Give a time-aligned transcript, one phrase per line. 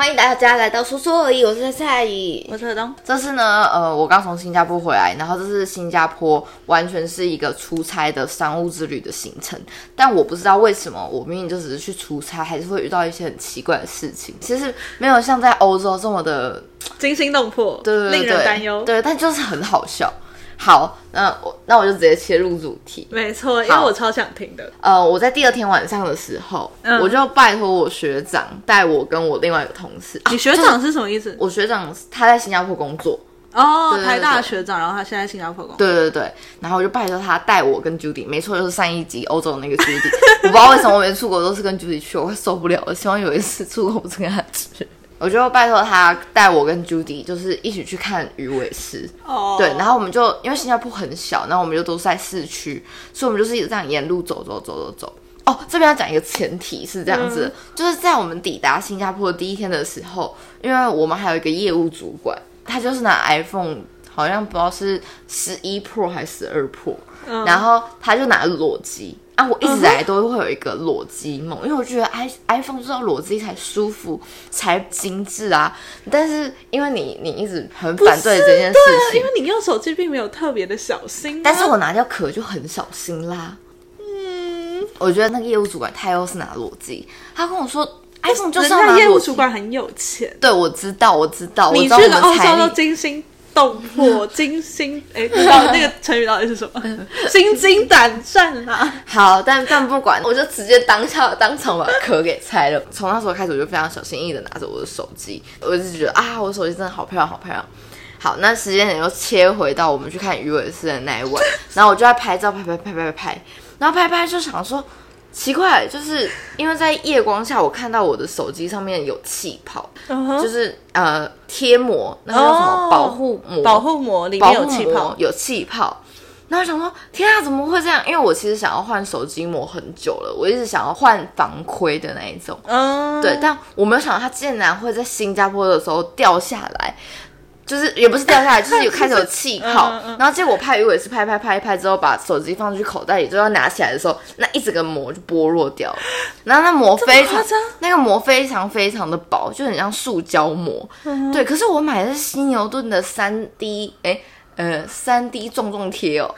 [0.00, 2.94] 欢迎大家来到说说而已，我是蔡怡，我是何东。
[3.04, 9.60] 这次呢，呃，我刚从新加坡回来，然后这是新加坡完全是一个出差的商务之旅的行程，
[9.94, 14.34] 但我不知道为什么，我明明就只是去出差，还是会遇到一些很奇怪的事情。
[14.40, 16.62] 其实没有像在欧洲这么的
[16.98, 18.82] 惊心动魄，对对对，令人担忧。
[18.84, 20.10] 对，但就是很好笑。
[20.62, 23.08] 好，那我那我就直接切入主题。
[23.10, 24.70] 没错，因为我超想听的。
[24.82, 26.70] 呃，我在第二天晚上的时候，
[27.00, 30.20] 我就拜托我学长带我跟我另外一个同事。
[30.30, 31.34] 你学长是什么意思？
[31.38, 33.18] 我学长他在新加坡工作
[33.54, 35.78] 哦，台大学长，然后他现在新加坡工作。
[35.78, 36.30] 对对对，
[36.60, 40.10] 然后我就拜托他带我跟 Judy，没错，就是上一集欧洲的那个 Judy。
[40.42, 42.94] 我不知道为什么我每次出国都是跟 Judy 去，我快受不了了。
[42.94, 44.86] 希望有一次出国不是跟他去。
[45.20, 49.08] 我就拜托他带我跟 Judy，就是一起去看鱼尾狮。
[49.24, 49.56] 哦。
[49.58, 55.12] 对，然后我们就因为新加坡很小，然后我们就都在市区，所以我们就是一直这样沿路走走走走走。
[55.44, 63.78] 哦，这边要讲一个前提是这样子，就是在我们抵达新加坡的第一天的时候，因为我们还有一个业务主管，他就是拿 iPhone，
[64.10, 66.96] 好像不知道是十一 Pro 还是十二 Pro，
[67.44, 69.18] 然后他就拿裸机。
[69.40, 75.74] 啊，我一直来都会有一个裸机梦，因为我觉得 i iPhone 就是要裸机才舒服，才精致啊。
[76.10, 78.78] 但是因为你你一直很反对这件事
[79.10, 81.42] 情，因为你用手机并没有特别的小心。
[81.42, 83.56] 但是我拿掉壳就很小心啦。
[83.98, 87.88] 嗯，我觉得那个业务主管他又是拿裸机，他跟我说
[88.22, 88.98] iPhone 就是要拿。
[88.98, 93.24] 业务主管很有钱，对我知道，我知道，你去了欧洲都精心。
[93.54, 96.82] 动魄惊心， 哎，知道那个成语到底是什么？
[97.28, 98.92] 心惊胆战啊！
[99.06, 102.82] 好，但但不管，我就直接当下当场把壳给拆了。
[102.90, 107.64] 从那时候开始，我就非常小心翼翼的拿着我的手机，我就觉得啊，我手机真的好漂亮，好漂亮。
[108.18, 113.42] 好，那时间点又切回到我们去看鱼尾狮的那一晚，然后我就在拍照，拍拍拍拍拍，
[113.78, 114.84] 然后拍拍就想说。
[115.32, 119.88] 奇怪，就是因为在夜光下，我看到我的手机上面有气泡，
[120.42, 123.62] 就是呃贴膜，那个叫什么保护膜？
[123.62, 125.96] 保护膜里面有气泡，有气泡。
[126.48, 128.02] 那我想说，天啊，怎么会这样？
[128.08, 136.96] 因为我其实想要换手机膜很久了，我一直想要换防窥的那一种，嗯，对，但我没有想到它竟然会在新加坡的时候掉下来。
[137.70, 145.98] 就是也不是掉下来，就是有 开始有气泡，然后结果拍鱼尾是拍拍拍拍之后，把手机放进去口袋里，就要拿起来的时候，那一整个膜就剥落掉了。
[146.42, 147.40] 然后那膜非常，
[147.78, 150.88] 那个膜非常非常的薄，就很像塑胶膜。
[151.32, 154.20] 对，可是我买的是犀牛盾的三 D，哎，
[154.56, 156.34] 呃，三 D 重重贴哦。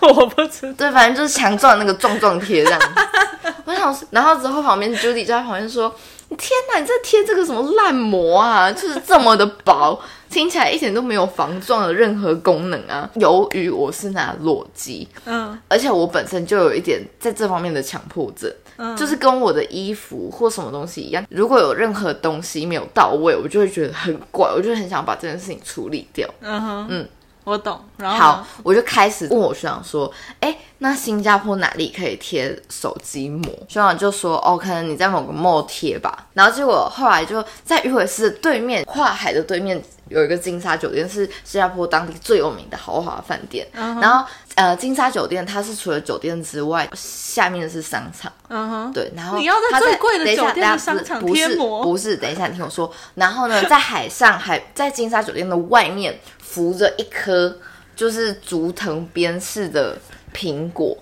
[0.00, 2.80] 我不知对，反正就是强壮那个重重贴这样。
[3.64, 5.94] 我想，然后之后旁边 Judy 就在旁边说。
[6.36, 6.80] 天哪！
[6.80, 8.70] 你这贴这个什么烂膜啊？
[8.70, 9.98] 就是这么的薄，
[10.30, 13.08] 听起来一点都没有防撞的任何功能啊！
[13.14, 26.28] 由于我是拿裸机，嗯，而且我本身就有一点在这方面的强迫症，嗯，就是跟我的衣服或什么东西一样，如果有任何东西没有到位，我就会觉得很怪，我就很想把这件事情处理掉。
[26.40, 27.08] 嗯哼，嗯。
[27.44, 30.10] 我懂，然后好，我就开始问我学长说
[30.40, 43.66] ：“哎，那新加坡哪里可以贴手机膜？”学长就说：“哦，可能你在某个 mall 贴吧。”然后结果后来就在鱼尾狮对面，跨海的对面有一个金沙酒店，是新加坡当地最有名的豪华饭店。
[43.74, 48.32] 然后呃，金沙酒店它是除了酒店之外，下面是商场。
[48.48, 49.12] 嗯哼，对。
[49.16, 51.82] 然后你要在最贵的酒店商场贴膜？
[51.82, 52.92] 不是，等一下，你听我说。
[53.14, 56.20] 然后呢，在海上，海在金沙酒店的外面。
[56.54, 57.58] 扶着一颗
[57.96, 59.98] 就是竹藤编式的
[60.32, 60.96] 苹果，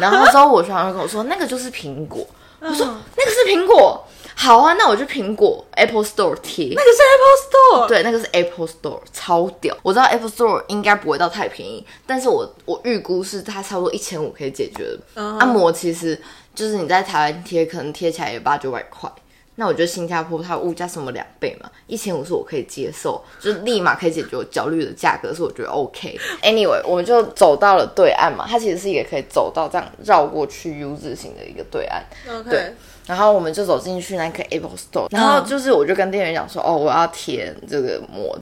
[0.00, 2.26] 然后之后我学长就跟我说那个就是苹果，
[2.58, 2.84] 我说
[3.16, 4.04] 那个是苹果，
[4.38, 9.74] 好啊，那我去苹果 Apple Store 贴，那个是 Apple Store，对，那个是 Apple Store，超屌。
[9.82, 15.22] 我知道 Apple Store 应该不会到太便宜，但是我我预估是它差不多一千五可以解决的。
[15.38, 16.20] 按摩其实
[16.54, 19.10] 就是你在台湾贴，可能贴起来也八九百块。
[19.58, 26.14] 那我觉得新加坡它物价什么两倍嘛，一千五是我可以接受，就是立马可以解决我焦虑的价格，是我觉得 OK。
[26.42, 32.04] Anyway，我们就走到了对岸嘛，它其实是一个可以走到这样绕过去 U 字形的一个对岸。
[32.28, 32.50] OK。
[32.50, 32.74] 对，
[33.06, 38.36] 然后我们就走进去那个 Apple Store，然后就是我就跟店员讲说，哦，我要填这个膜。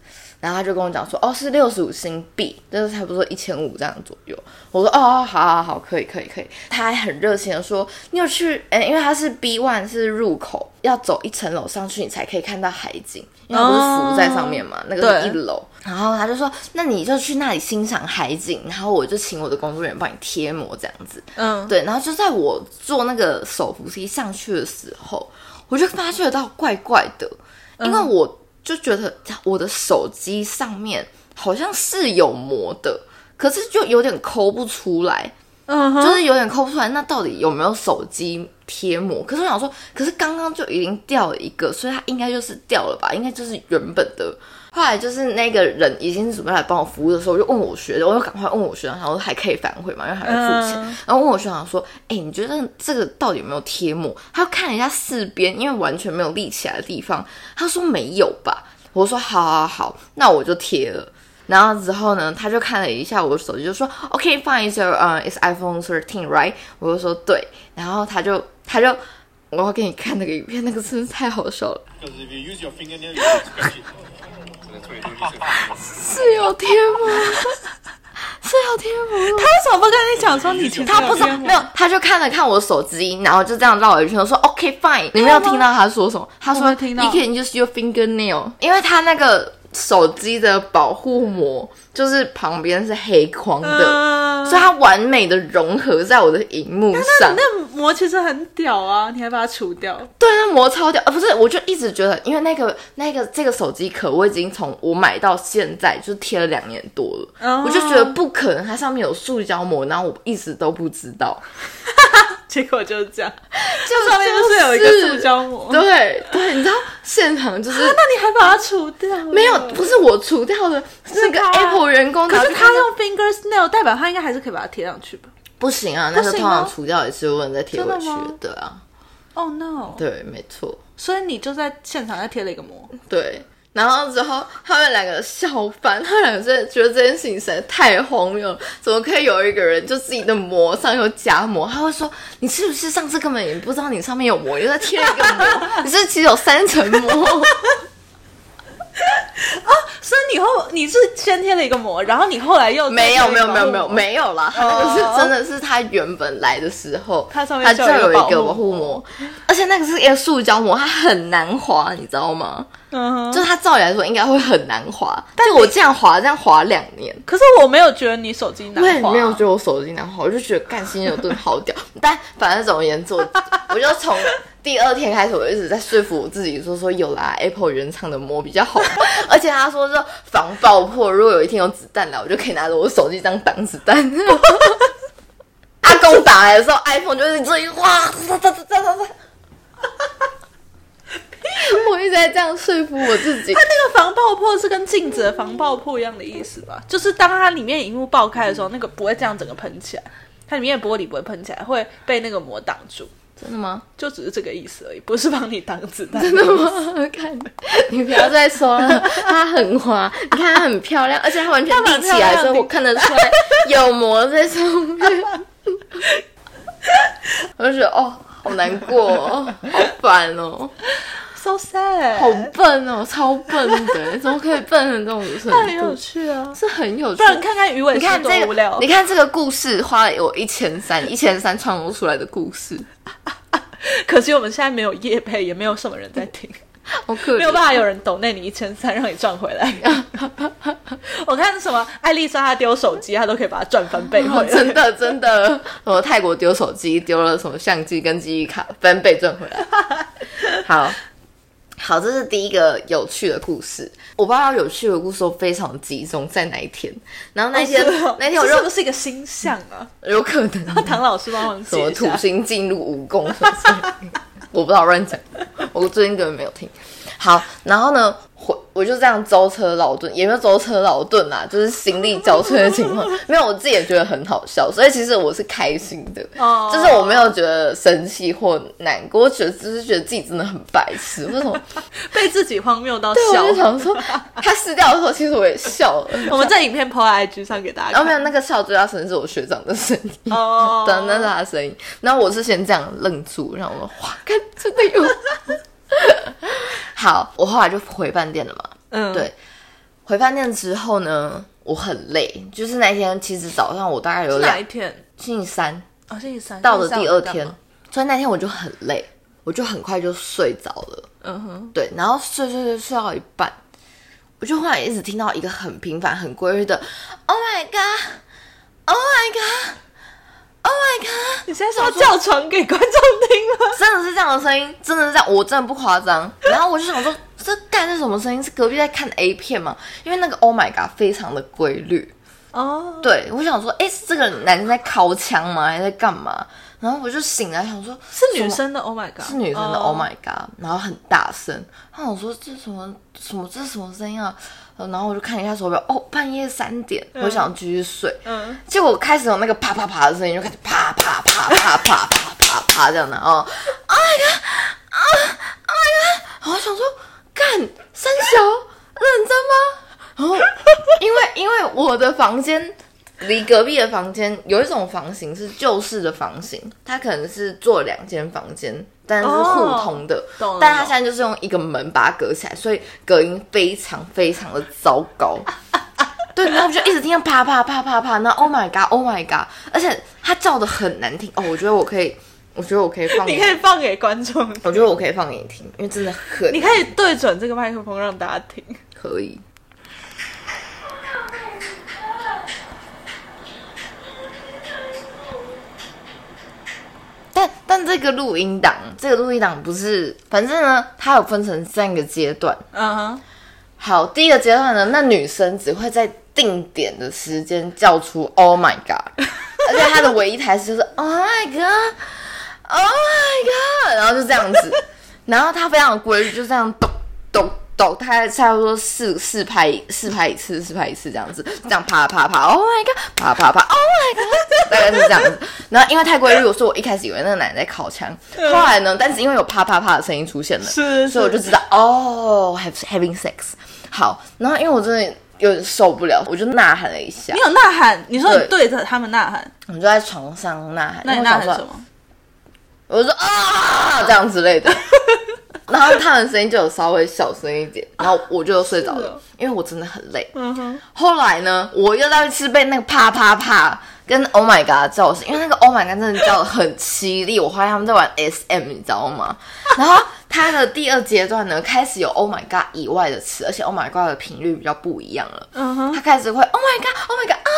[0.45, 4.37] 然后他就跟我讲说，哦，是六十五新币，就是差不多一千五这样左右。
[4.71, 6.47] 我说，哦，好好好，可以可以可以。
[6.69, 8.63] 他还很热情的说，你有去？
[8.69, 15.63] 哎，因为他是 B one 是入口，要走一层楼上去，你才可以看到海景，因为不是浮在上面嘛，那个是一楼。
[15.83, 21.23] 然后他就说，那你就去那里欣赏海景，然后我就请我的工作人员帮你贴膜这样子。
[21.37, 21.85] 嗯，对。
[21.85, 25.27] 然后就在我坐那个手扶梯上去的时候，
[25.71, 27.31] 我就发觉到怪怪的，
[27.81, 28.41] 因为我。
[28.65, 29.15] 就觉得
[29.45, 32.99] 我的手机上面好像是有膜的，
[33.37, 35.31] 可是就有点抠不出来。
[35.67, 36.89] 嗯哼，就是有点抠不出来。
[36.89, 39.23] 那到底有没有手机贴膜？
[39.25, 43.13] 可是我想说，可是刚刚就已经掉了一个，所以它应该就是掉了吧？
[43.15, 44.37] 应该就是原本的。
[44.75, 50.83] 后来就是那个人已经准备来帮我服务的时候，我就问我学长，我就赶快问我学长，然后还可以反悔嘛，因为还没付钱。
[51.07, 51.81] 然后问我学长说
[52.11, 57.25] ：“哎、你觉得这个到底有没有贴膜？”他就看了一下四边，因为完全没有立起来的地方，
[57.55, 58.65] 他说没有吧。
[58.93, 61.09] 我说好好好，那我就贴了。
[61.47, 66.53] 然后之后呢，他就看了一下我的手机，就说 OK fine, so、uh, it's iPhone 13, right？
[66.81, 67.47] 我就说对。
[67.77, 68.97] 然后他就他就
[69.51, 71.81] 我要给你看那个影片，那个真是太好笑了，
[75.79, 77.09] 是有天吗
[78.43, 86.29] 是有天吗他为什么不跟你讲说你他不知道没有他就看了看我手机然后就这样绕了一圈说 ok fine 你没有听到他说什么？
[86.41, 86.69] 他说
[87.05, 97.35] you can use your finger nail 因为他那个手机的保护膜就是旁边是黑框的，嗯所以它完美的融合在我的荧幕上。
[97.35, 99.97] 那膜其实很屌啊，你还把它除掉。
[100.19, 111.41] 对，那膜超屌，啊，不是，我就一直觉得，因为那个那个这个手机壳，我已经从我买到现在就是贴了两年多了，哦我就觉得不可能，它上面有塑胶膜，然后我一直都不知道，
[112.55, 113.33] 结果就是这样，
[113.89, 115.69] 就上面就是有一个塑胶膜。
[115.73, 119.17] 对对，你知道现场就是、那你还把它除掉？
[119.25, 125.29] 没有，不是我除掉的，是那个 Apple 员工，可是他用 finger nail，代表他应该还是可以把它贴上去吧
[125.59, 128.77] 不行啊，那个通常除掉一次，不能再贴回去的，对啊
[129.35, 129.95] ，？Oh no！
[129.99, 130.79] 对，没错。
[130.97, 132.89] 所以你就在现场再贴了一个膜。
[133.09, 133.43] 对，
[133.75, 141.69] 然后之后他们两个笑翻，他们两个真的觉得这件事情实在太荒谬了，怎么可以有一个人就自己的膜上有假膜？
[141.71, 147.43] 他会说你是不是上次根本也不知道你上面有膜，又在贴了一个膜，你是是其实有三层膜？
[150.01, 159.03] 所以你后你是先贴了一个膜，然后你后来又没有没有没有没有没有啦，他那个是真的是他原本来的时候，它上面他就有一个保护膜，
[159.47, 162.65] 而且那个是一个塑胶膜，它很难滑，你知道吗？
[162.91, 163.33] 嗯哼。
[163.33, 167.15] 就是它照理来说应该会很难滑，但我这样滑这样滑两年。
[167.25, 171.75] 可是我没有觉得你手机难我也滑，没有觉得我手机难滑，我就觉得干新牛顿好屌。
[172.01, 173.27] 但反正总而言之，我
[173.75, 174.15] 我就从
[174.65, 178.81] 第二天开始，我一直在说服我自己，说说有啦，Apple 原厂的膜比较好，
[179.29, 183.95] 而且他说是防爆破，如果有一天有子弹来，我就可以拿着我手机这样挡子弹。
[185.83, 189.05] 阿公打来的时候，iPhone 就是这一哇，哒哒哒哒哒哒。
[191.91, 193.61] 我一直在这样说服我自己它。
[193.61, 196.83] 那个防爆破是跟镜子的防爆破一样的意思吧？
[196.89, 200.03] 就是当它里面荧幕爆开的时候，那个不会这样整个喷起来，
[200.49, 203.07] 它里面的玻璃不会喷起来，会被那个膜挡住，
[203.45, 203.83] 真的吗？
[203.97, 206.21] 就只是这个意思而已，不是帮你挡子弹。
[206.21, 206.71] 真的吗？
[207.13, 207.39] 看，
[207.91, 213.19] 你不要再说了，它很滑， 你看它很漂亮，而且它完全立起来，所以我看得出来
[213.69, 215.23] 有膜在上面。
[217.57, 218.13] 我就觉得哦，
[218.43, 220.69] 好难过、哦，好烦哦
[221.35, 225.95] ，So sad，好笨哦，超笨的， 怎么可以笨成这种程那很有？
[225.95, 226.53] 趣啊！
[226.55, 227.23] 是很有趣不。
[227.23, 228.45] 然看看鱼尾狮你看这
[228.81, 228.87] 你。
[228.87, 232.79] 看这个故事花了我一千三，一千三创作出来的故事，
[234.07, 236.51] 可惜我们现在没有夜配，也没有什么人在听，
[237.07, 237.37] 好可。
[237.37, 239.73] 没有办法有人抖那你一千三让你赚回来。
[241.27, 244.35] 我看什么艾丽莎她丢手机，她都可以把它赚翻倍回来。
[244.43, 245.49] 哦真的真的，
[245.85, 249.67] 什么泰国丢手机，丢了什么相机跟记忆卡，翻倍赚回来。
[250.67, 250.91] 好。
[251.87, 253.93] 好，这是第一个有趣的故事。
[254.17, 256.91] 我不知道有趣的故事都非常集中在哪一天，
[257.35, 259.87] 然后那天、哦是哦那天我认为是不是一个星象啊？
[260.05, 262.09] 有可能唐老师帮忙什么土。
[262.17, 264.21] 星进入蜈蚣什么之类的，
[264.51, 265.21] 我不知道乱讲，
[265.75, 266.67] 我最近根本没有听。
[267.19, 268.24] 好，然后呢，回
[268.75, 281.59] 我就这样舟车劳顿，也没有舟车劳顿啦，就是心力交瘁的情况，没有，我自己也觉得很好笑，所以其实我是开心的， 哦就是我没有觉得生气或难过，我觉得只是觉得自己真的很白痴，为什么？
[282.13, 283.55] 被自己荒谬到对，笑我就。
[283.55, 283.97] 想说，
[284.37, 286.09] 他撕掉的时候，其实我也笑了。
[286.31, 287.93] 我们在影片 po 在 IG 上给大家看。
[287.93, 290.33] 然后没有那个笑最大声是我学长的声音。
[290.33, 291.75] 哦，的那是他的声音。
[292.01, 295.03] 然后我是先这样愣住，然后我说哇，看真的有。
[297.05, 298.71] 好，我后来就回饭店了嘛。
[298.89, 299.35] 嗯，对
[300.05, 305.05] 回饭店之后呢，我很累，就是那天其实早上我大概有两一天？
[305.19, 307.47] 星期三哦，星期三到了第二天
[307.91, 309.05] 所以那天我就很累，
[309.45, 311.09] 我就很快就睡着了。
[311.25, 313.53] 嗯哼，对，然后睡睡睡睡到一半，
[314.41, 316.75] 我就忽然一直听到一个很平凡、很规律的
[317.27, 322.94] “Oh my God”，“Oh my God”，“Oh my God”，你现在是要叫床给观众
[323.79, 326.31] 真的是这样的声音，真的是这样，我真的不夸张。
[326.51, 328.43] 然后我就想说，这干是什么声音？
[328.43, 329.77] 是隔壁在看 A 片吗？
[330.05, 332.15] 因为那个 Oh my God 非常的规律，
[332.53, 335.67] 哦，对我想说，哎、是这个男生在敲枪吗？
[335.67, 336.47] 还是在干嘛？
[336.81, 340.49] 然后我就醒来想说，是女生的，Oh my god，是女生的哦，Oh my god！
[340.59, 341.55] 然后很大声，
[341.97, 344.35] 然后我说这什么什么这是什么声音啊？
[344.77, 348.13] 呃然后我就看一下手表，哦，半夜三点，我想继续睡。
[348.25, 353.45] 嗯，结果开始有那个啪啪啪的声音，就开始啪啪啪啪啪啪啪啪这样的哦
[353.89, 354.43] ，Oh my god！
[354.91, 355.01] 啊
[355.67, 356.53] ，Oh my god！
[356.53, 356.85] 我想说，
[357.33, 357.45] 干
[357.93, 358.37] 三小
[359.01, 359.55] 认真吗？
[360.17, 360.37] 然后
[361.01, 362.73] 因为因为我的房间
[363.21, 375.41] 离隔壁的房间有一种房型是旧式的房型，它可能是做两间房间，但是是互通的，懂了但它现在就是用一个门把它隔起来，所以隔音非常非常的糟糕。
[376.37, 381.45] 对，然后我就一直听到啪啪啪啪啪，那 Oh my God，Oh my God，而且它叫的很难听哦。
[381.49, 382.17] 我觉得我可以，
[382.55, 388.63] 我觉得我可以放，你可以放给观众，我觉得我可以放给你听，因为真的很你可以对准这个麦克风让大家听。
[388.95, 389.41] 可以。
[397.33, 402.57] 但但这个录音档，这个录音档不是，反正呢，它有分成三个阶段。
[402.71, 403.21] 嗯哼，
[403.77, 411.53] 好，第一个阶段呢，那女生只会在定点的时间叫出 “Oh my god”， 而且她的唯一台词就是 “Oh my
[412.69, 414.73] god”，“Oh my god”，然后就这样子，
[415.27, 416.89] 然后他非常规律，就这样咚
[417.33, 425.39] 咚咚，大概差不多四四拍四拍一次，四拍一次这样子，这样啪啪啪，Oh my god，啪啪啪，Oh my god，大概是这样子。
[425.71, 433.55] 然后因为太规律，我说我一开始以为那个男的在烤枪，后来呢，但是因为有啪啪啪的声音出现了，是所以我就知道哦，have having sex。
[433.91, 441.03] 好，然后因为我真的有点受不了，我就呐喊了一下你，有呐喊，你说你对对着他们呐喊，我就在床上呐喊。
[441.05, 441.69] 那你呐喊什么？
[442.87, 444.71] 我就说啊这样之类的，
[445.69, 450.31] 然后他们声音就有稍微小声一点，然后我就睡着了因为我真的很累。
[450.35, 459.35] 嗯哼，后来呢，我又再次被那个啪啪啪跟 Oh my God 叫醒，因为那个 Oh my God 真的叫的很凄厉，我怀疑他们在玩 SM，你知道吗？
[459.79, 465.47] 然后它的第二阶段呢，开始有 Oh my God 以外的词，而且 Oh my God 的频率比较不一样了。
[465.55, 467.51] 嗯哼，他开始会 Oh my God，Oh my God 啊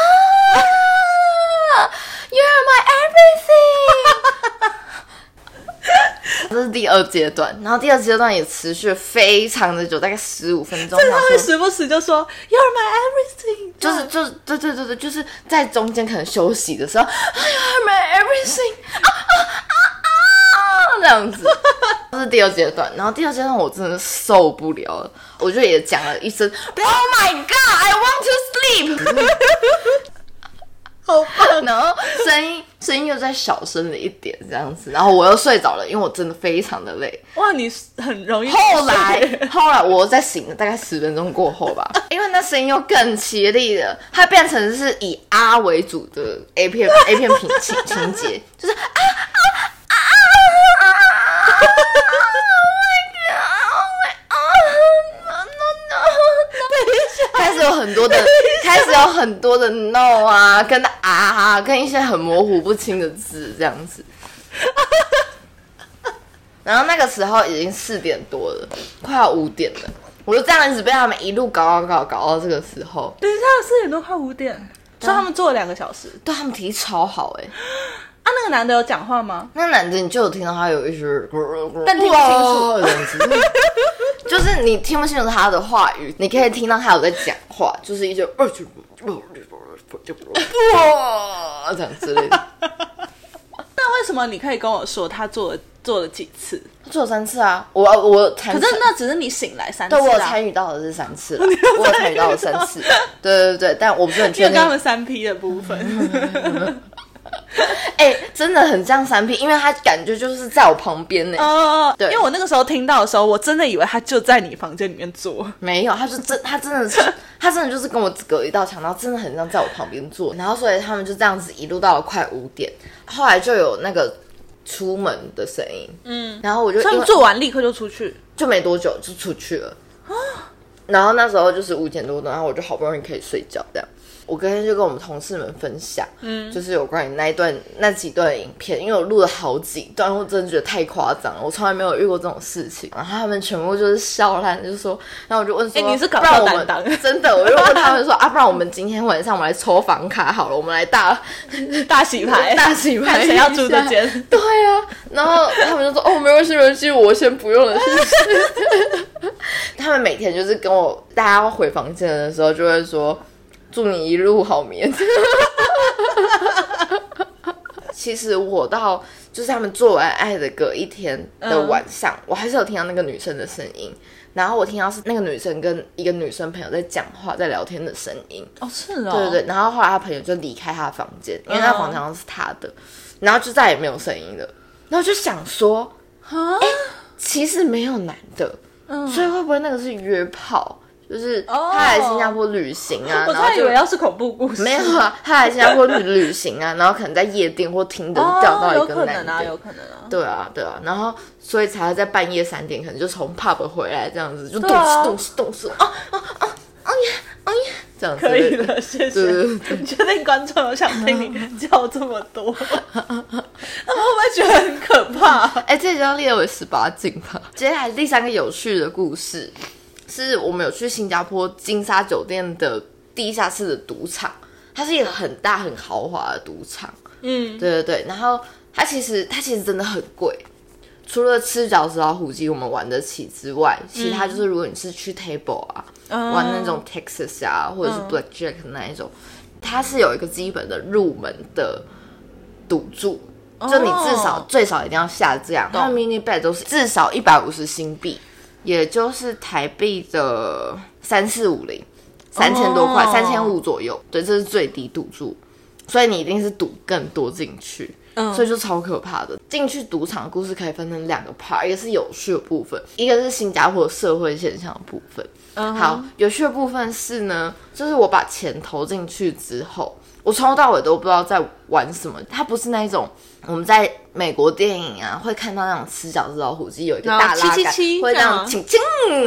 [2.30, 4.15] ，You are my everything。
[6.48, 10.98] 这是第二阶段，然后第二阶段也持续非常的久，大概十五分钟。
[10.98, 19.34] 但是他会时不时就说 You're my everything，就是就是对对对对，就是在中间可能休息的时候 am my everything 啊啊
[19.72, 19.76] 啊
[20.56, 20.58] 啊
[21.00, 21.48] 这样子，
[22.12, 22.92] 这是第二阶段。
[22.96, 26.86] 然后第二阶段我真的受不了了，我就也讲了一声 Oh
[27.18, 29.34] my God, I want to sleep。
[31.06, 37.20] 好棒，然后声音声音又再小声了一点，这样子，然后我又睡着了，因为我真的非常的累。
[37.34, 49.00] 哇，你很容易后来，后来我再醒了，大概十分钟过后吧， 因为那声音又更凄厉了，它变成是以啊为主的 A 片 A 片情情情节， 就是啊啊
[49.88, 49.94] 啊
[50.78, 50.92] 啊啊
[57.32, 58.16] 开始有很多的，
[58.62, 60.80] 开始有很多的 no 啊，跟
[61.16, 64.04] 啊啊，跟一些很模糊不清的字这样子。
[66.62, 68.68] 然后那个时候已经四点多了，
[69.00, 69.90] 快要五点了，
[70.24, 74.54] 我就这样一直被他们一路搞搞搞搞到这个时候，等一下四点多快五点，
[75.00, 76.08] 所以他们做了两个小时。
[76.24, 77.44] 对他们体力超好哎、
[78.24, 79.48] 啊，那个男的有讲话吗？
[79.54, 81.06] 那个男的你就有听到他有一些，
[81.86, 82.26] 但听不清
[83.06, 83.28] 楚
[84.28, 88.26] 就是你听不清楚他的话语，你可以听到他有在讲话，就是一些
[90.74, 92.46] 哇这样之类的。
[93.78, 96.60] 那为什么你可以跟我说他做了做了几次？
[96.84, 101.46] 他做了三次啊，我我可是那只是你醒来三次对我参与到的是三次了，
[101.78, 102.80] 我有参与到了三次，
[103.22, 104.68] 对对对，但我不是很确定因为他。
[104.68, 105.78] 们三 P 的部分。
[107.96, 111.38] 哎、真的很像三 P，因为他感觉就是在我旁边呢。
[111.38, 115.50] 哦，对因为我那个时候听到的时候，我真的以为他就在你房间里面坐。
[115.58, 117.00] 没有，他是真，他真的是，
[117.40, 122.70] 他真的就是跟我隔一道墙，然后真的很像在我旁边坐，然后所以他们就这样子一路到了快五点，
[123.06, 124.14] 后来就有那个
[124.64, 128.14] 出门的声音，嗯，然后我就他们做完立刻就出去。
[128.36, 129.74] 就没多久就出去了，
[130.86, 133.88] 然后那时候就是五点多钟，然后我就好不容易可以睡觉这样。
[134.26, 142.90] 我隔天就跟我们同事们分享，嗯，就是有关于那一段那几段影片，因为我录了好几段，我真的觉得太夸张了，我从来没有遇过这种事情。
[142.94, 151.16] 然后他们全部就是笑烂，就说，然后我就问说，哎你是搞不然我们笑担当真的，我就问他们说 啊，不然我们今天晚上我们来抽房卡好了，我们来大
[151.86, 154.26] 大洗牌， 大洗牌，谁要住这间。
[154.28, 157.78] 对啊，然后他们就说：“哦，没关系，没关系，我先不用了。”
[159.78, 163.16] 他们每天就是跟我大家回房间的时候，就会说
[163.76, 164.90] ：“祝你一路好眠。
[167.92, 173.92] 其实我到就是他们做完爱的隔一天的晚上，我还是有听到那个女生的声音，
[174.32, 178.46] 然后我听到是那个女生跟一个女生朋友在讲话、在聊天的声音。
[178.60, 182.72] 哦，是哦，对对对，然后后来他朋友就离开他的房间，因为他房间好像是他的，
[183.20, 184.48] 然后就再也没有声音了。
[184.88, 185.92] 然后就想说，
[186.30, 186.56] 啊，
[187.18, 190.80] 其实没有男的，嗯所以会不会那个是约炮？
[191.08, 200.06] 就是哦他来新加坡旅行啊，我差以然后就为要是恐怖故事，没有啊，他来新加坡旅旅行啊，然后可能在夜店或听的哦，钓到一个男的，可能啊，有可能啊。
[200.08, 206.48] 对啊，对啊，然后所以才会在半夜三点，可能就从 pub 回来这样子，就动对啊次动次动次啊啊啊
[206.84, 207.12] 啊呀
[207.44, 209.20] 啊呀，这样子可以的，谢谢。
[209.20, 212.54] 你确定观众有想听你叫这么多？
[212.92, 215.46] 他们会不会觉得很可怕？
[215.66, 217.40] 哎、这就要列为十八禁吧。
[217.54, 219.52] 接下来第三个有趣的故事，
[220.08, 222.82] 是我们有去新加坡金沙酒店的
[223.14, 224.30] 地下室的赌场，
[224.74, 226.92] 它是一个很大很豪华的赌场。
[227.22, 228.40] 嗯，对对对，然后
[228.72, 230.38] 它其实它其实真的很贵，
[231.06, 236.30] 除了吃饺子老虎机我们玩得起之外，其他就是如果你是去 table 啊，嗯。
[236.32, 239.10] 玩那种 Texas 啊，或者是 Blackjack 那一种，
[239.60, 241.82] 它是有一个基本的入门的
[242.68, 243.20] 赌注。
[243.58, 248.20] 就你至少、哦最少一定要下这样，它的 mini bet 都是至少一百五十新币，
[248.66, 251.82] 也就是台币的三四五零，
[252.30, 253.98] 三千多块，哦三千五左右。
[254.10, 255.34] 对，这是最低赌注，
[255.86, 259.38] 所以你一定是赌更多进去，嗯所以就超可怕的。
[259.48, 265.24] 进去赌场的故事可以分成两个 part，一个是有趣的部分，一个是新加坡社会现象的部分。
[265.54, 272.18] 嗯好，有趣的部分是呢，就是我把钱投进去之后，我从头到尾都不知道在玩什么。
[272.30, 273.06] 它不是那一种
[273.46, 278.80] 我们在美国电影啊会看到那种吃饺子老虎机有一个大拉杆，会这这样轻轻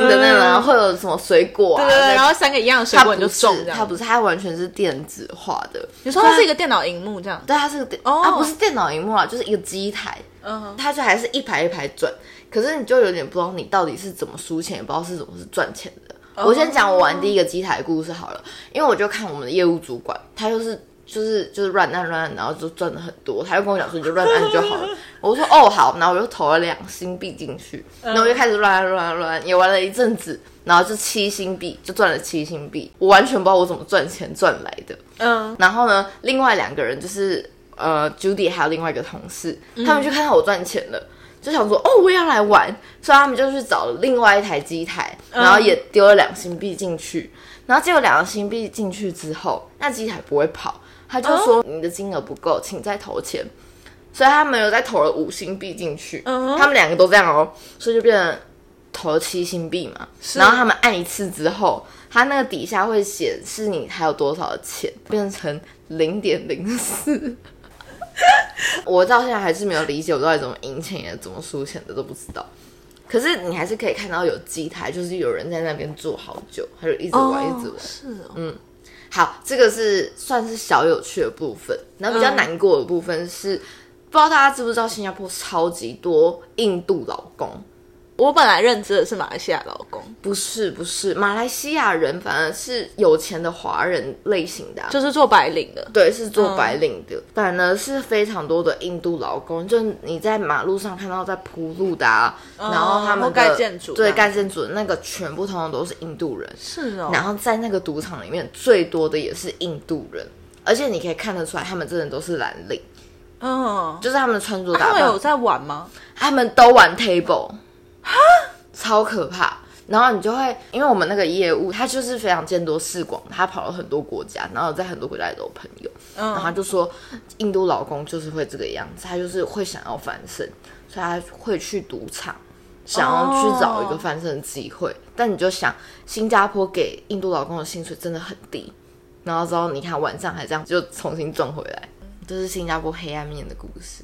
[0.07, 3.55] 的那种，会有什么水果啊，对对对，然后三个一样的水果就是中。
[3.71, 5.87] 它不是，它完全是电子化的。
[6.01, 7.39] 你说它是一个电脑荧幕这样？
[7.45, 12.11] 对，它是个电，哦它不是电脑荧幕啊，就是一个机台，嗯，它就还是一排一排转，
[12.49, 16.08] 可是你就有点不知道你到底是怎么输钱，也不知道是怎么是赚钱的。
[16.45, 18.43] 我先讲我玩第一个机台的故事好了，
[18.73, 24.87] 因为我就看我们的业务主管，他就是就是就是乱按乱按，然后就赚了很多，他就跟我讲说你就乱按就好了。
[25.21, 34.97] 我说哦好，然后我就投了两星币进去，然后我就开始乱按乱按乱按，也玩了一阵子，然后就七星币就赚了七星币，我完全不知道我怎么赚钱赚来的。
[35.17, 41.07] 嗯，然后呢，另外两个人就是呃，Judy 还有另外一个同事，他们就看到我赚钱了，
[41.41, 42.67] 就想说哦，我也要来玩，
[43.01, 47.31] 所以他们就去找了另外一台机台，然后也丢了两星币进去，
[47.65, 53.45] 然后结果两个新币进去之后，那机台不会跑，他就说你的金额不够，请再投钱。
[54.11, 58.37] 所以他们又再投了五星币进去，嗯他们两个都这样哦，所以就变成
[58.91, 60.07] 投了七星币嘛。
[60.33, 67.37] 然后他们按一次之后，它那个底下会显示你还有多少钱，变成零点零四。
[68.85, 72.45] 我到现在还是没有理解我到底怎么赢钱也怎么输钱的都不知道。
[73.07, 77.79] 可是你还是可以看到有机台，就是有人在那边坐好久，他就一直玩、一直玩。
[77.79, 78.53] 是哦，
[79.09, 81.75] 好，这个是算是小有趣的部分。
[81.97, 87.49] 然后比较嗯难过的部分是，不知道大家知不知道新加坡超级多印度老公。
[88.19, 95.87] 我本来认知的是马来西亚老公，不是不是，马来西亚人反而是有钱的华人类型的啊、就是做白领的。
[95.93, 107.09] 对，是做白嗯领的，反而是非常多的印度劳工，就你在马路上看到在铺路的、啊，然后他们或的盖建筑对盖建筑的那个全部通通都是印度人，是哦。
[107.13, 110.27] 然后在那个赌场里面最多的也是印度人，
[110.65, 112.81] 而且你可以看得出来，他们真的都是蓝领，
[113.39, 115.87] 嗯，就是他们的穿着打扮，他们有在玩吗？
[116.15, 117.49] 他们都玩 table，
[118.73, 119.57] 超可怕。
[119.87, 125.89] 然后你就会，因为我们那个业务，他就是非常见多识广，他跑了很多国家，然后在很多国家也都有朋友。
[126.15, 126.87] 然后就说，
[127.37, 130.47] 印度老公就是会这个样子，他就是会想要翻身，
[130.87, 132.35] 所以他会去赌场，
[132.85, 134.95] 想要去找一个翻身的机会。
[135.15, 135.73] 但你就想，
[136.05, 138.71] 新加坡给印度老公的薪水真的很低，
[139.23, 141.89] 然后之后你看晚上还这样就重新赚回来，
[142.27, 144.03] 这是新加坡黑暗面的故事。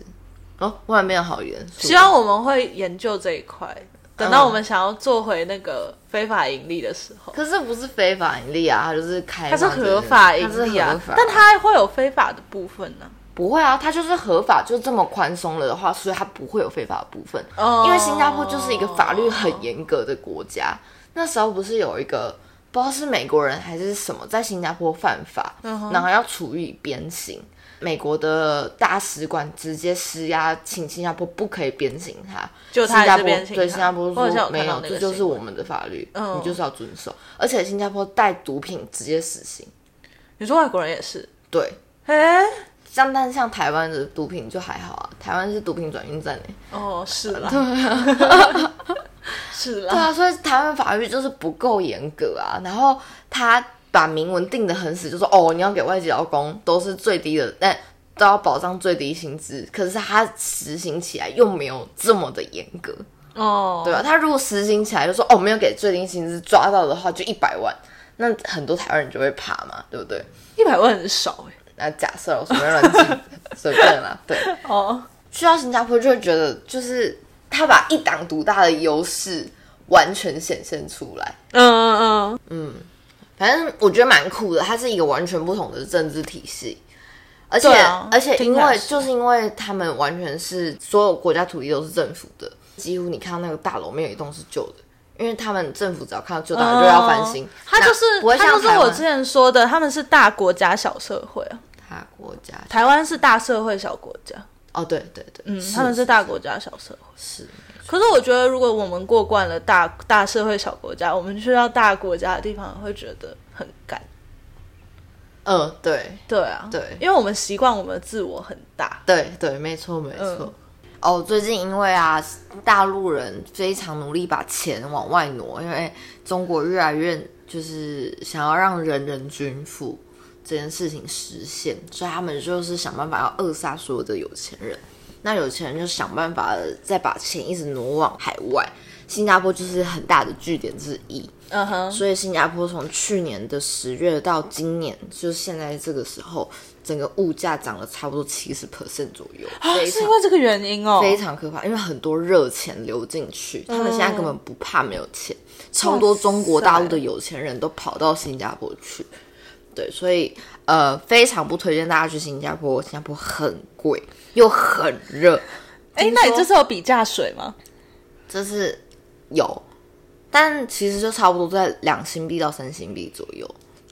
[0.60, 1.88] 哦，外面好严肃。
[1.88, 3.68] 希望我们会研究这一块，
[4.16, 7.34] 等嗯到我们想要做回那个非法盈利的时候。
[7.34, 17.44] 可是不是非法盈利啊，它就是开它是合法盈利啊但它会有非法的部分呢、不会啊，它就是合法，就这么宽松了的话，所以它不会有非法的部分。
[17.58, 20.78] 哦因为新加坡就是一个法律很严格的国家。
[21.14, 22.34] 那时候不是有一个
[22.72, 27.44] 不知道是美国人还是什么，在新加坡犯法，嗯然后要处以鞭刑。
[27.86, 32.50] 美国的大使馆直接施压，请新加坡不可以鞭刑他。
[32.72, 37.14] 就他新加坡对新加坡说没有，这就是我们的法律，嗯你就是要遵守。
[37.38, 39.68] 而且新加坡带毒品直接死刑。
[40.40, 41.30] 你说外国人也是？
[41.52, 41.72] 对，
[42.08, 42.44] 哎，
[42.92, 46.54] 像但是像台湾的毒品就还好啊，台湾是毒品转运站哎。
[46.72, 47.52] 哦，是啦，
[49.54, 52.60] 是对，啊，所以台湾法律就是不够严格啊。
[52.64, 53.64] 然后他
[53.96, 57.74] 把明文定的很死，就说哦，你要给外籍劳工都是最低的，但
[58.18, 59.66] 都要保障最低薪资。
[59.72, 62.94] 可是他实行起来又没有这么的严格，
[63.36, 67.74] 哦，对吧、他如果实行起来就说哦，没有给最低薪资，抓到的话就一百万，
[68.18, 70.22] 那很多台湾人就会怕嘛，对不对？
[70.58, 71.54] 一百万很少哎。
[71.78, 73.00] 那假设我随便乱记，
[73.56, 74.38] 随便啦，对。
[74.68, 77.18] 哦，去到新加坡就会觉得，就是
[77.50, 79.48] 他把一党独大的优势
[79.88, 81.36] 完全显现出来。
[81.52, 82.74] 嗯嗯嗯嗯，
[83.38, 86.82] 反正我觉得蛮酷的，它是一个完全不同的政治体系，
[87.50, 94.84] 而且、啊而且因为就是因为他们完全是所有国家土地都是政府的，几乎你看到那个大楼没有一栋是旧的，
[95.18, 102.54] 因为他们政府只要看到旧大楼就要翻新，那他就是他就是我之前说的，他们是大国家小社会啊，大国家。
[102.70, 104.36] 台湾是大社会小国家，
[104.74, 107.08] 哦，对对对，嗯，他们是大国家小社会。
[107.18, 107.48] 是
[107.88, 114.02] 可是我觉得，如果我们过惯了大大社会小国家，我们去到大国家的地方，会觉得很干。
[115.44, 119.04] 嗯，对对啊，对因为我们习惯我们的自我很大。
[119.06, 120.38] 对对，没错没错。
[120.40, 120.54] 嗯
[121.02, 122.20] 哦，最近因为啊，
[122.64, 125.94] 大陆人非常努力把钱往外挪，因为
[126.24, 130.00] 中国越来越就是想要让人人均富
[130.44, 134.76] 这件事情实现，所以他们就是想办法要扼杀所有的有钱人。
[135.26, 138.64] 那有钱人就想办法再把钱一直挪往海外，
[139.08, 141.28] 新加坡就是很大的据点之一。
[141.50, 146.48] 嗯哼，所以新加坡从去年的十月到今年，就是现在这个时候，
[146.84, 151.00] 整个物价涨了差不多七十 percent 左右，啊是因为这个原因哦。
[151.02, 155.36] 非常可怕，因为很多热钱流进去，他们现在根本不怕没有钱，
[155.72, 159.04] 超多中国大陆的有钱人都跑到新加坡去。
[159.74, 160.34] 对，所以
[160.66, 164.02] 呃，非常不推荐大家去新加坡，新加坡很贵
[164.36, 165.42] 又很热。
[165.96, 167.56] 哎，那你这次有比价水吗？
[168.30, 168.78] 这是
[169.30, 169.62] 有，
[170.30, 173.50] 但其实就差不多在两新币到三新币左右，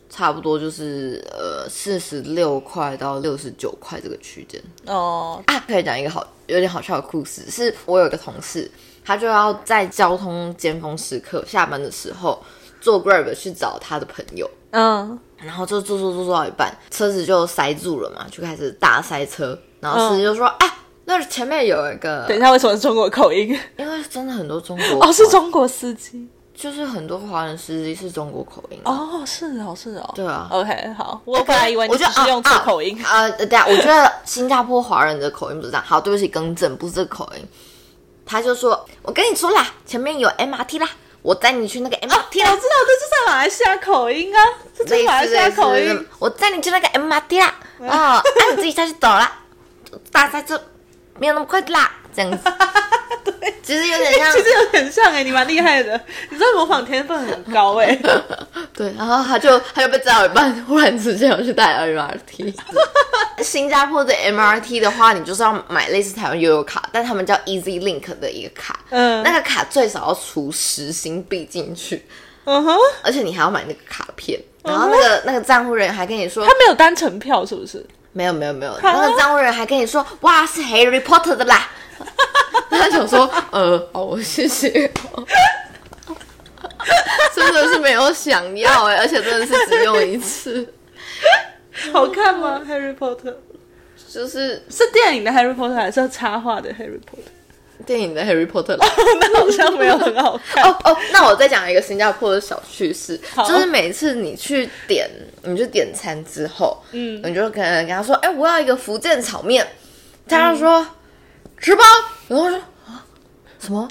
[0.10, 4.62] 差不多就是呃四十六块到六十九块这个区间。
[4.86, 8.70] 哦，啊，可以讲一个好有点好笑的故事，是我有一个同事，
[9.06, 12.44] 他就要在交通尖峰时刻下班的时候
[12.82, 20.74] 坐 Grab 去找他的朋友，嗯，然后就坐坐坐坐到一半，车子就塞住了嘛，就开始大塞车，然后司机就说：“哎、
[21.06, 23.58] 那前面有一个，等一下，为什么是中国口音？
[23.78, 26.28] 因为真的很多中国哦，是中国司机。
[26.56, 28.80] 就是很多华人司机是中国口音。
[28.86, 30.12] 哦，是哦，是哦。
[30.14, 32.96] 对啊 OK，好，我本来以为你我觉得只是用错口音。
[33.04, 33.28] 啊。
[33.30, 35.84] 对啊，我觉得新加坡华人的口音不是这样。
[35.84, 37.44] 好，对不起，更正，不是这个口音。
[38.24, 40.88] 他就说：“我跟你说啦，前面有 MRT 啦，
[41.24, 42.30] 我带你去那个 MRT 我。
[42.32, 44.40] 知道，这就是马来西亚口音啊，
[44.78, 46.08] 这就是马来西亚口音。
[46.20, 47.56] 我带你去那个 MRT 啦。
[47.80, 49.40] 哦，啊，你自己下去走啦，
[50.12, 50.60] 大家就
[51.18, 52.38] 没有那么快的啦，这样子。
[53.24, 56.00] 对，其实有点像其实有点像哎、你蛮厉害的，
[56.30, 57.96] 你这模仿天分很高哎、
[58.74, 62.54] 对，然后他就他就被载到一半，忽然之间要去带 MRT。
[63.44, 69.22] 新加坡的 MRT 的话，你就是要买类似台湾悠游卡，但他们叫 Easy Link 的一个卡，嗯。
[69.24, 72.06] 那个卡最少要除十新币进去，
[72.46, 77.86] 嗯哼，而且你还要买那个卡片，然后那个、那个账户人员还跟你说他，没有单程票是不是？
[78.14, 81.70] 没有没有没有，那个账户人员还跟你说，哇，是 Harry Potter 的啦。
[82.70, 84.70] 他想说，呃，哦，谢谢。
[87.36, 90.68] 真的是没有想要哎、而且真的是只用一次。
[91.92, 93.34] 好看吗？Harry Potter
[94.12, 97.32] 就是是电影的 Harry Potter 还是插画的 Harry Potter？
[97.86, 98.86] 电影的《Harry Potter》啦。
[99.20, 100.64] 那好像没有很好看。
[100.64, 105.10] 哦哦，那我再讲一个新加坡的小趣事，就是每次你去点，
[105.44, 109.68] 你去点餐之后，嗯，你就可能跟他说，哎、我要一个福建炒面，
[110.30, 110.86] 他就说、
[111.60, 111.84] 吃包，
[112.34, 113.06] 然后说啊
[113.60, 113.88] 什么？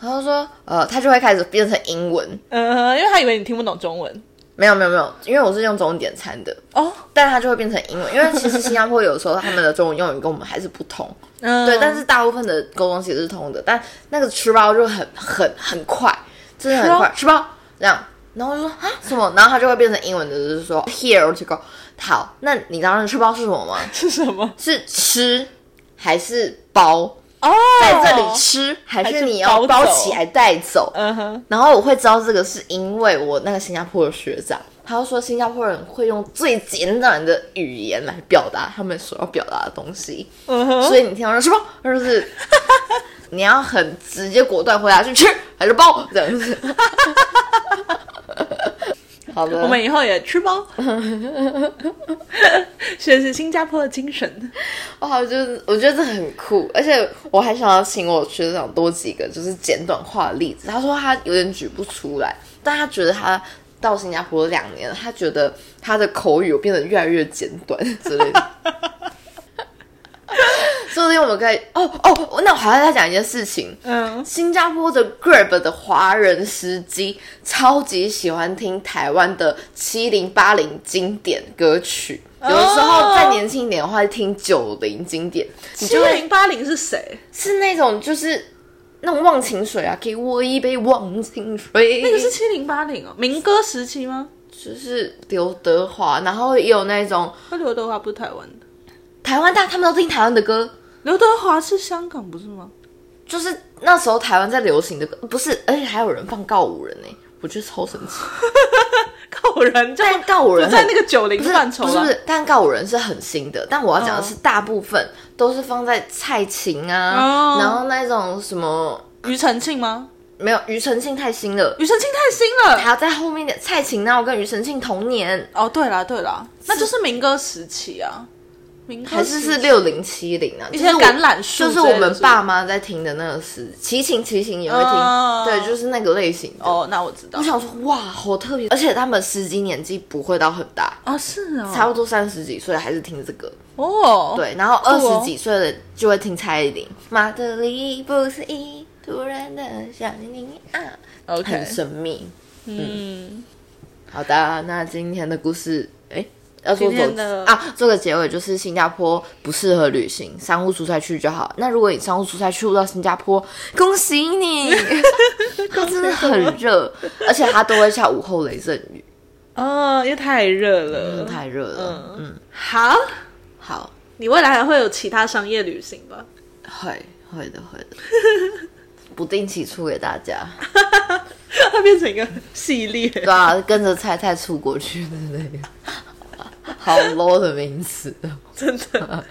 [0.00, 4.22] 然后说，呃，他就会开始变成英文，嗯，因为他以为你听不懂中文。
[4.54, 11.08] 没有没有没有，因为我是用中文点餐的，哦，但他就会变成英文，因为其实新加坡有时候他们的中文用语跟我们还是不同，
[11.40, 16.16] 嗯，对，但是大部分的沟通其实是通的，但那个吃包就很很很快，
[16.58, 17.44] 真的很快，吃包
[17.78, 21.58] 这样，然后就说啊什么，然后他就会变成英文的，就是说 here to go。
[21.98, 23.78] 好，那你知道那个吃包是什么吗？
[23.92, 24.52] 是什么？
[24.58, 25.46] 是吃
[25.96, 27.16] 还是包？
[27.42, 30.92] 哦，在这里吃还还是是你要包起来带走？
[30.94, 40.28] 嗯哼，然后我会知道这个是因为我那个新加坡的学长，他就说新加坡人会用最简短的语言来表达他们所要表达的东西。
[40.46, 42.30] 嗯哼，所以你听到说什么，就是
[43.30, 45.26] 你要很直接果断回答去吃
[45.58, 46.56] 还是包这样子。
[49.34, 50.66] 好的，我们以后也吃包，
[52.98, 54.52] 学习新加坡的精神。
[55.00, 60.68] 哇，就是我觉得这很酷，而且我还想要请我学长多几个就是简短化的例子。
[60.68, 63.42] 他说他有点举不出来，但他觉得他
[63.80, 68.50] 到新加坡两年了，他觉得他的口语有变得越来越简短之类的。
[70.92, 73.76] 说不定我们可以哦哦，那我还要再讲一件事情。
[73.82, 85.46] 嗯，新加坡的 Grab 的华人司机超级喜欢听台湾的七零八零经典歌曲，有的时候再年轻一点的话，会听九零经典，
[85.78, 87.18] 你七零八零是谁？
[87.32, 88.44] 是那种就是
[89.00, 94.28] 那种忘情水啊，给我一杯忘情水，那个是七零八零哦，民歌时期吗？
[94.50, 98.66] 就是刘德华，然后也有那种那刘德华不是台湾的，
[99.22, 100.68] 台湾大，他们都听台湾的歌，
[101.02, 102.68] 刘德华是香港不是吗？
[103.26, 107.08] 就是那时候台湾在流行的歌，不是，而且还有人放告五人呢、
[107.40, 108.18] 我觉得超神奇。
[109.42, 120.08] 告五人就但告五人在那个九零范畴是不是，但告五人是很新的，但我要讲的是嗯大部分都是放在蔡琴啊，哦然后那种什么庾澄庆吗？
[120.36, 122.76] 没有庾澄庆太新了，庾澄庆太新了。
[122.76, 128.26] 还要在后面的蔡琴，那我跟庾澄庆同年，哦，对啦对啦，那就是民歌时期啊，
[128.86, 135.44] 民歌还是是六零七零啊，一些就是我橄榄树就是我们爸妈在听的那个时，齐秦齐秦也会听，哦。
[135.46, 136.64] 对，就是那个类型的。
[136.64, 137.38] 哦，那我知道。
[137.38, 143.50] 我想说，哇，好特别，而且他们司机年纪不会到很大，啊，是哦，差不多三十几岁还是听这个。
[143.76, 149.62] 哦，对，然后二十几岁的就会听蔡依林，马德里不思议突然的
[149.96, 152.28] 想你啊，很神秘。
[152.66, 153.42] 嗯，
[154.10, 156.24] 好的，那今天的故事，哎，
[156.64, 156.88] 要做
[157.44, 161.52] 啊，做个结尾，就是新加坡不适合旅行，商务出差去就好。
[161.56, 163.44] 那如果你商务出差去不到新加坡，
[163.76, 164.72] 恭喜你，
[165.70, 166.92] 它真的很热，
[167.26, 169.04] 而且它都会下午后雷阵雨，
[169.54, 172.16] 哦，因为太热了，太热了。
[172.18, 172.96] 嗯，好，
[173.58, 176.24] 好，你未来还会有其他商业旅行吧？
[176.80, 177.96] 会会的会的，
[179.16, 180.46] 不定期出给大家。
[181.70, 185.58] 它变成一个系列，对啊，跟着菜菜出国去的那个，
[186.82, 188.30] 好 low 的名词哦。
[188.54, 189.24] 真的。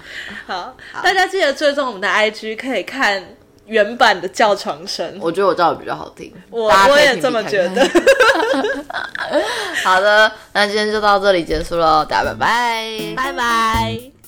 [0.48, 3.24] 好，大家记得追踪我们的 IG，可以看
[3.66, 5.18] 原版的叫床声。
[5.20, 7.88] 我觉得我叫的比较好听，我也这么觉得。
[9.84, 13.14] 好的，那今天就到这里结束喽，大家拜拜。
[13.16, 14.21] 拜拜。